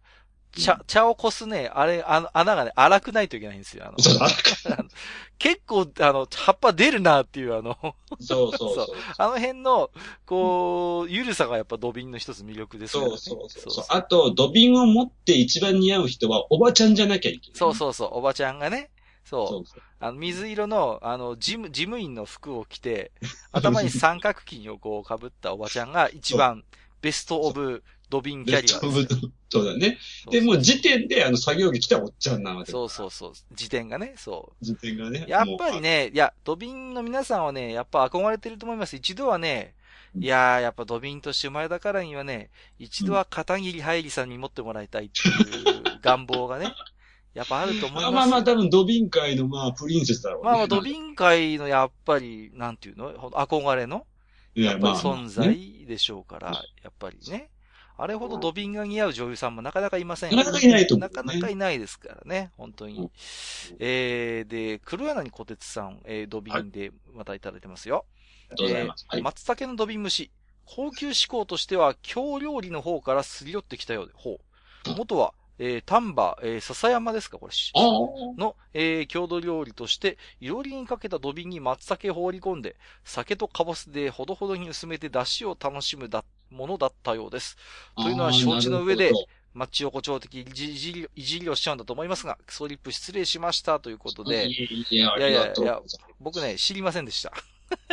[0.62, 3.86] 茶、茶をこすね、あれ、あの、穴がね、荒くないといけないんですよ。
[3.88, 3.98] あの、
[5.40, 7.78] 結構、あの、葉っぱ出るなっていう、あの、
[8.20, 8.88] そうそうそう。
[9.18, 9.90] あの辺の、
[10.26, 13.10] こう、ゆるさがやっぱドビンの一つ魅力ですよね。
[13.10, 17.58] そうそうそうそうあと、ドビンを持って一番似合う人はおばちゃんじゃなきゃいけない。
[17.58, 18.92] そうそうそう、おばちゃんがね、
[19.26, 19.82] そう、そうそう。
[20.00, 23.12] あの、水色の、あの、事務、事務員の服を着て、
[23.52, 26.64] 頭に三角巾をこう被ったおばちゃんが一番
[27.02, 27.84] ベストオブ
[28.14, 29.32] ドビンキャリアですよ。
[29.50, 29.98] そうだね。
[30.30, 33.34] で、もう時点で、あの、作業着来たおっちゃんなわけだそうそうそう。
[33.56, 34.64] 時点がね、そう。
[34.66, 35.26] 時点がね。
[35.28, 38.96] やっぱりもね、いや、ドビンの皆さんはね、やっぱ憧れてると思います。
[38.96, 39.74] 一度はね、
[40.16, 46.72] いやー、やっぱドビンとして生まれたからにはね、一度は片桐はいりさんに持ってもらいたいっていう願望がね、
[47.34, 48.04] やっぱあるとう、思いますよ。
[48.04, 50.46] まあまあまあ、多分ドビン界のまあ、プリンセスだろうね。
[50.46, 53.12] まあまあ、ドビン界のやっぱり、なんていうの？
[53.32, 54.06] 憧れの？
[54.54, 56.52] いや、やっぱり存在でしょうから、
[56.84, 57.50] やっぱりね。
[57.98, 63.12] あれほどドビンが似合う女優さんもなかなかいませんよなかなかいないとねなかなかいないですからね、本当にうん。
[63.80, 68.06] えー、で、黒柳小鉄さん、えー、ドビンでまたいただいてますよ。
[68.52, 69.06] ありがとうございます。
[69.08, 69.22] はい。
[69.22, 70.32] 松茸のドビン蒸し。
[70.66, 74.40] 高級志向としては、京料理の方からすり寄ってきたようで、ほ
[74.86, 74.96] う。
[74.96, 77.54] 元は、えー、丹波、えー、笹山ですか、これ。
[78.38, 87.58] の、えー、郷土料理として、いろりにかけた土瓶に松茸を放り込んで、酒とかぼすでほどほどに薄めて出汁を楽しむだ、ものだったようです。
[87.98, 89.12] というのは承知の上で
[89.54, 95.98] 町横丁的いじり、いじりをしちゃうんだと思いますが、クソリップ失礼しましたということで、いやいや、います。
[96.20, 97.32] 僕ね、知りませんでした。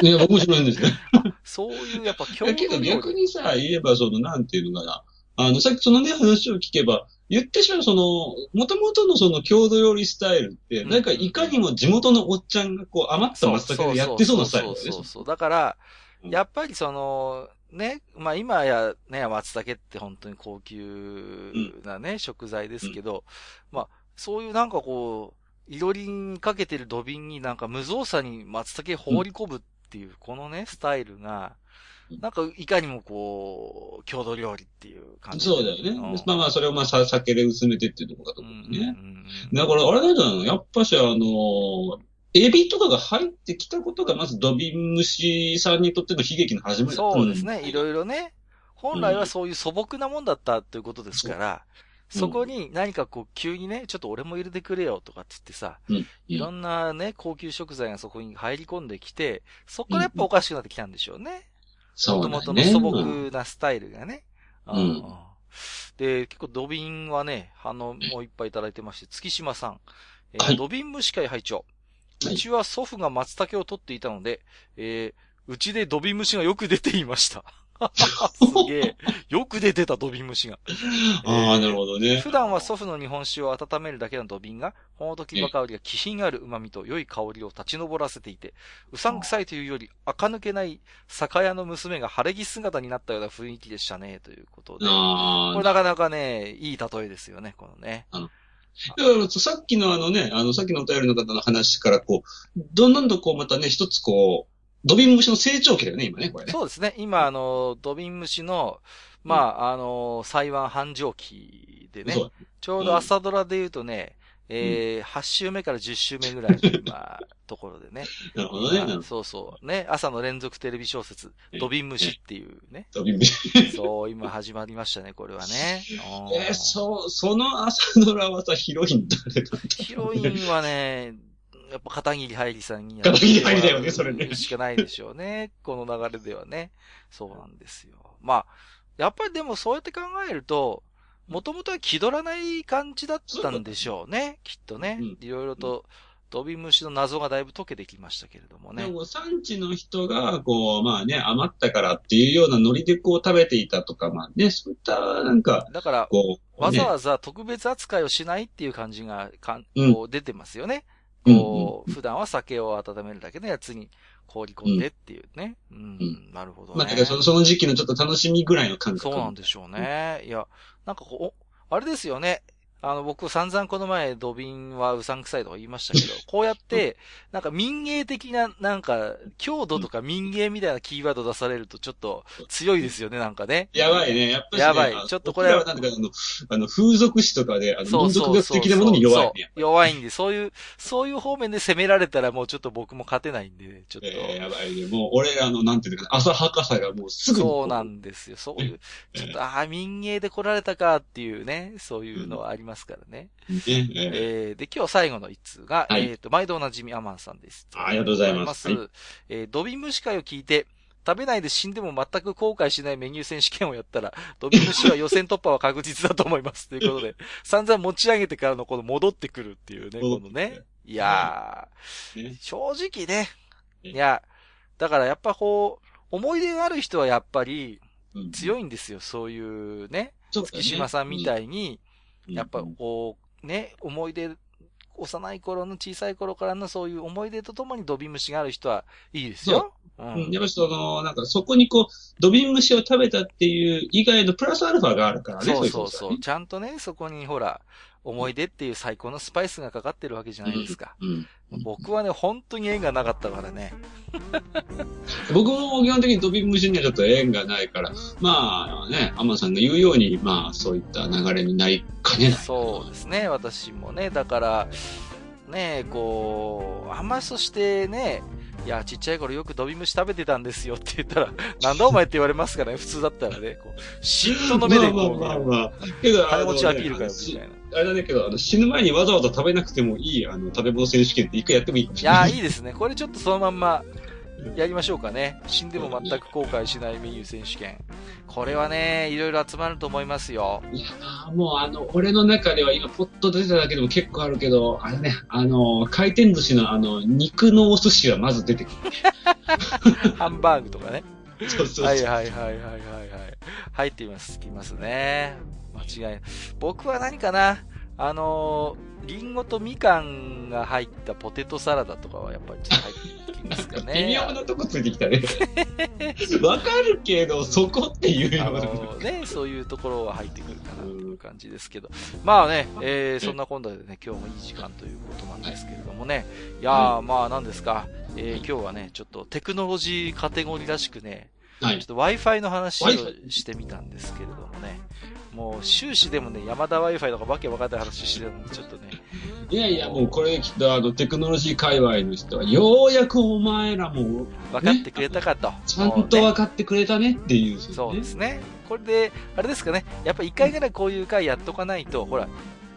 [0.02, 0.92] いや、僕も知らないんですね。
[1.44, 2.78] そういう、やっぱ郷だけど。
[2.80, 5.04] 逆にさ、言えば、その、なんていうのかな。
[5.36, 14.80] あの、さっきそのね、話を聞けば、言ってしまう、その、元々のその郷土料理スタイルって、うんなんかいかにも地元のおっちゃんがこう余った松茸でやってそうなスタイルだよね。
[14.82, 15.24] そうそうそう。
[15.24, 15.76] だから、
[16.24, 21.52] うんやっぱりその、ね、まあ今やね、松茸って本当に高級
[21.84, 23.24] なね、食材ですけど、
[23.70, 25.34] まあそういうなんかこ
[25.68, 31.54] う、いろりにかけてる土瓶になんか無造作に松茸放り込むっていう、このね、スタイルが
[32.10, 35.46] うん、なんかいかにもこう、郷土料理っていう感じ。
[35.46, 35.90] そうだよね。
[35.92, 38.78] んまあまあ、それをまあさ、酒で薄めてっていうところかとうん思うね。
[38.78, 39.20] うんうんうん
[39.52, 41.98] だから、あれなんじゃないのやっぱし、あの、
[42.34, 47.62] エビとかが入ってきたことが、まずドビン虫さんにとっての悲劇の始まりだったそうですね。
[47.68, 48.34] いろいいろね。
[48.74, 56.06] 本来はそういう素朴なもんだったということですから、うんそこに何かこう急にね、ちょっと俺も入れてくれよとかって言ってさ、うん。
[56.26, 61.46] いろんなね、高級食材がそこに入り込んできて、そこからやっぱおかしくなってきたんでしょうね。
[61.94, 62.72] そうもとだね。
[62.72, 64.24] もとの素朴なスタイルがね。
[64.66, 65.04] うん
[65.98, 69.80] で、結構土瓶はね、あの、もういっぱいいただいてまして、月島さん。
[70.32, 71.64] えーはい土瓶蒸し会拝聴はい
[72.26, 74.40] うちは祖父が松茸を取っていたので、
[74.76, 77.42] えーうちで土瓶蒸しがよく出ていました。
[77.96, 78.96] すげえ。
[79.30, 80.60] よく出てた土瓶蒸しが。
[81.24, 82.20] ああ、なるほどね。
[82.20, 88.54] 普段は祖父の日本酒を温めるだけの土瓶が、この時ばかりが気品ある旨味と良い香りを立ち上らせていて、
[88.92, 94.86] うさんくさいというより、垢抜けない酒屋の娘が晴れ着姿になったような雰囲気でしたね、ということで。
[94.86, 98.06] これなかなかね、いい例えですよね、このね。
[98.96, 102.22] だからさっきのあのね、あの、さっきのお便りの方の話から、こ
[102.56, 106.52] う、どんどんとこう、またね、一つこう、ドビン虫の成長期だよね、今ね、これね。
[106.52, 106.94] そうですね。
[106.96, 108.80] 今、あの、土瓶蒸しの、
[109.22, 112.14] まあ、あの、台湾繁盛期でね、
[112.60, 114.16] ちょうど朝ドラで言うとね、
[114.52, 118.04] えー、8週目から10週目ぐらいの今、 ところでね。
[118.34, 119.02] なるほどね。
[119.02, 119.66] そうそう。
[119.66, 122.88] ね、朝の連続テレビ小説、ドビン虫っていうね。
[122.92, 123.70] ドビン虫。
[123.74, 125.84] そう、今始まりましたね、これはね。
[126.28, 131.14] うんえー、そう、その朝ドラはさ、ヒロイン誰だったヒロインはね、
[131.70, 135.52] やっぱ片桐はいりさんに片桐はいりだよねそれねしかないでしょうね。
[135.62, 136.72] この流れではね。
[137.10, 138.16] そうなんですよ。
[138.20, 138.46] まあ、
[138.96, 140.82] やっぱりでもそうやって考えると、
[141.30, 144.40] もともとは気取らない感じだったんでしょうね。
[144.42, 145.18] きっとねうん。
[145.20, 145.84] いろいろと、
[146.28, 148.84] 飛び虫の謎がだいぶ解けてきましたけれどもね。
[148.84, 160.84] でも産地の人が、こう、まあね、余ったからっていうようなノリでこう食べていたとか、まあね、そういった、なんか、だから、こう、わざね、わざ特別扱いをしないっていう感じが、かんうんこう出てますよね。
[160.86, 163.90] うんこう、普段は酒を温めるだけのやつに
[164.26, 165.56] 放り込んでっていうね。
[165.70, 167.06] うん、うんなるほどまあ、だねから。
[167.06, 169.10] そのその時期のちょっと楽しみぐらいの感覚。
[169.10, 170.22] そうなんでしょうね。
[170.26, 170.46] いや、
[170.90, 172.42] なんかこう、あれですよね。
[172.82, 176.96] あの、僕散々この前、ドビンはうさんくさいとか言いましたけど、 こうやって、
[177.32, 183.68] なんか民芸的な、なんか、郷土とか民芸みたいなキーワード出されるとちょっと強いですよね、なんかね。
[183.72, 184.30] やばいね。
[184.30, 186.10] やっぱり、ね、やばいちょっとこれはなんかあの、
[186.48, 189.32] あの、風俗詩とかで、あの、そう民族学そうそう的なものに弱いね。
[189.36, 194.06] そう弱いんで、そういう、そういう方面で攻められたらもうちょっと僕も勝てないんで、ちょっと。
[194.08, 194.86] えー、やばいね。
[194.86, 198.36] もう、俺らの、なんていうのかな、浅はかさがもうすぐにそうなんですよ。
[198.38, 198.80] そういう、
[199.14, 203.28] ちょっと、ああ、民芸で来られたかっていうね、そういうのはありますからね。
[203.28, 203.30] ね。
[203.48, 206.08] えーえー、で、今日最後の一通が、はい。
[206.08, 207.68] えっ、と、毎度おなじみアマンさんです。
[207.74, 208.66] あありがとうございます。
[208.66, 209.24] ありがとうございます。
[209.28, 210.66] えー、ドビン虫会を聞いて、
[211.06, 216.68] 食べないで死んでも全く後悔しないメニュー選手権をやったら、 ドビン虫は予選突破は確実だと思います。
[216.68, 220.60] ということで、 散々持ち上げてからのこの戻ってくるっていうね、このね。
[220.84, 222.36] いやー、ね。
[222.40, 223.28] 正直ね、
[223.82, 223.90] ね。
[223.90, 224.22] いや、
[224.78, 227.80] だからやっぱこう、思い出がある人はやっぱり
[228.14, 228.32] うん。
[228.32, 230.12] 強いんですよ、そういうね。
[230.32, 231.89] 月島さんみたいに、うん
[232.30, 234.30] やっぱこう、ね、思い出、
[234.96, 239.72] 幼い頃の小さい頃からのそういう思い出とともにドビムシがある人はいいですよ。
[239.76, 241.86] ううん、やっぱりその、なんかそこにこう、
[242.20, 245.54] ドビン虫を食べたっていう以外のプラスアルファがあるからね。
[245.54, 246.08] そういそうそう。
[246.08, 247.60] ことだねちゃんとね、そこにほら、
[248.02, 250.94] 思い出っていう最高のスパイスがかかってるわけじゃないですか。
[251.00, 251.26] うん。
[251.62, 253.74] 僕はね、本当に縁がなかったからね。
[255.34, 262.38] 僕も基本的にドビン虫にはちょっと縁がないから、まあね、アマンさんが言うように、まあそういった流れになりかねない。
[262.38, 264.10] そうですね、私もね。
[264.10, 264.68] だから、
[265.48, 268.22] ねこう、あんまりそしてね、
[268.66, 275.72] いや、ちっちゃい頃よくドビムシ食べてたんですよって言ったら、 なんだお前って言われますからね、普通だったらね、こう、嫉妬の目でこう、まあまあまあまあ。
[276.02, 277.54] けど、金持ちアピールかよ、みたいな。
[277.72, 282.32] あれだねけど、あの死ぬ前にわざわざ食べなくてもいい、あの、食べ物選手権って一回やってもいいかもしいやー、れない。
[282.32, 282.72] いいですね。
[282.72, 283.82] これちょっとそのまんま、
[284.56, 285.40] やりましょうかね。
[285.46, 287.78] 死んでも全く後悔しないメニュー選手権。
[288.26, 290.62] これはね、いろいろ集まると思いますよ。
[290.72, 298.70] いやーもうあの、俺の中では今ポッと出ただけでも結構あるけど、あれね、あの、回転寿司のあの、肉のお寿司はまず出てく
[300.16, 301.02] ハンバーグとかね。
[301.40, 301.50] る。
[301.50, 301.86] そうそうそう。
[301.86, 303.38] はいはいはいはいはいはい。
[303.72, 305.36] 入っています、きますね。
[305.74, 306.18] 間違い。
[306.58, 307.58] 僕は何かな
[307.96, 314.06] あのー、リンゴとみかんが入ったポテトサラダとかはやっぱりちょっと入ってすかね。
[314.06, 315.22] 微妙なとこついてきたね。
[316.42, 318.60] わかるけど、そこっていうよあうな。
[318.60, 321.90] のね、そういうところは入ってくるかなという感じですけど。
[322.24, 326.26] まあね、えー、そんな今度でね、今日もいい時間ということなんですけれどもね。
[326.60, 331.86] いやー、まあ何ですか、えー、今日はね、ちょっとテクノロジーカテゴリーらしくね、はいちょっ。
[331.86, 332.88] と Wi-Fi の話を
[333.28, 334.80] してみたんですけれどもね。
[335.34, 338.90] もう終始でもね、山田 Wi-Fi とかわけわかんない話してるので、ちょっとね、
[339.50, 345.52] いやいや、もうこれきっとあの、テクノロジー界隈の人は、ようやくお前らも、分かってくれたかと。
[345.66, 347.60] ちゃんと分かってくれたねっていう。
[347.60, 348.40] そうですね。
[348.68, 352.28] これで、あれですかね、やっぱ一回ぐらいこういう回やっとかないと、ほら、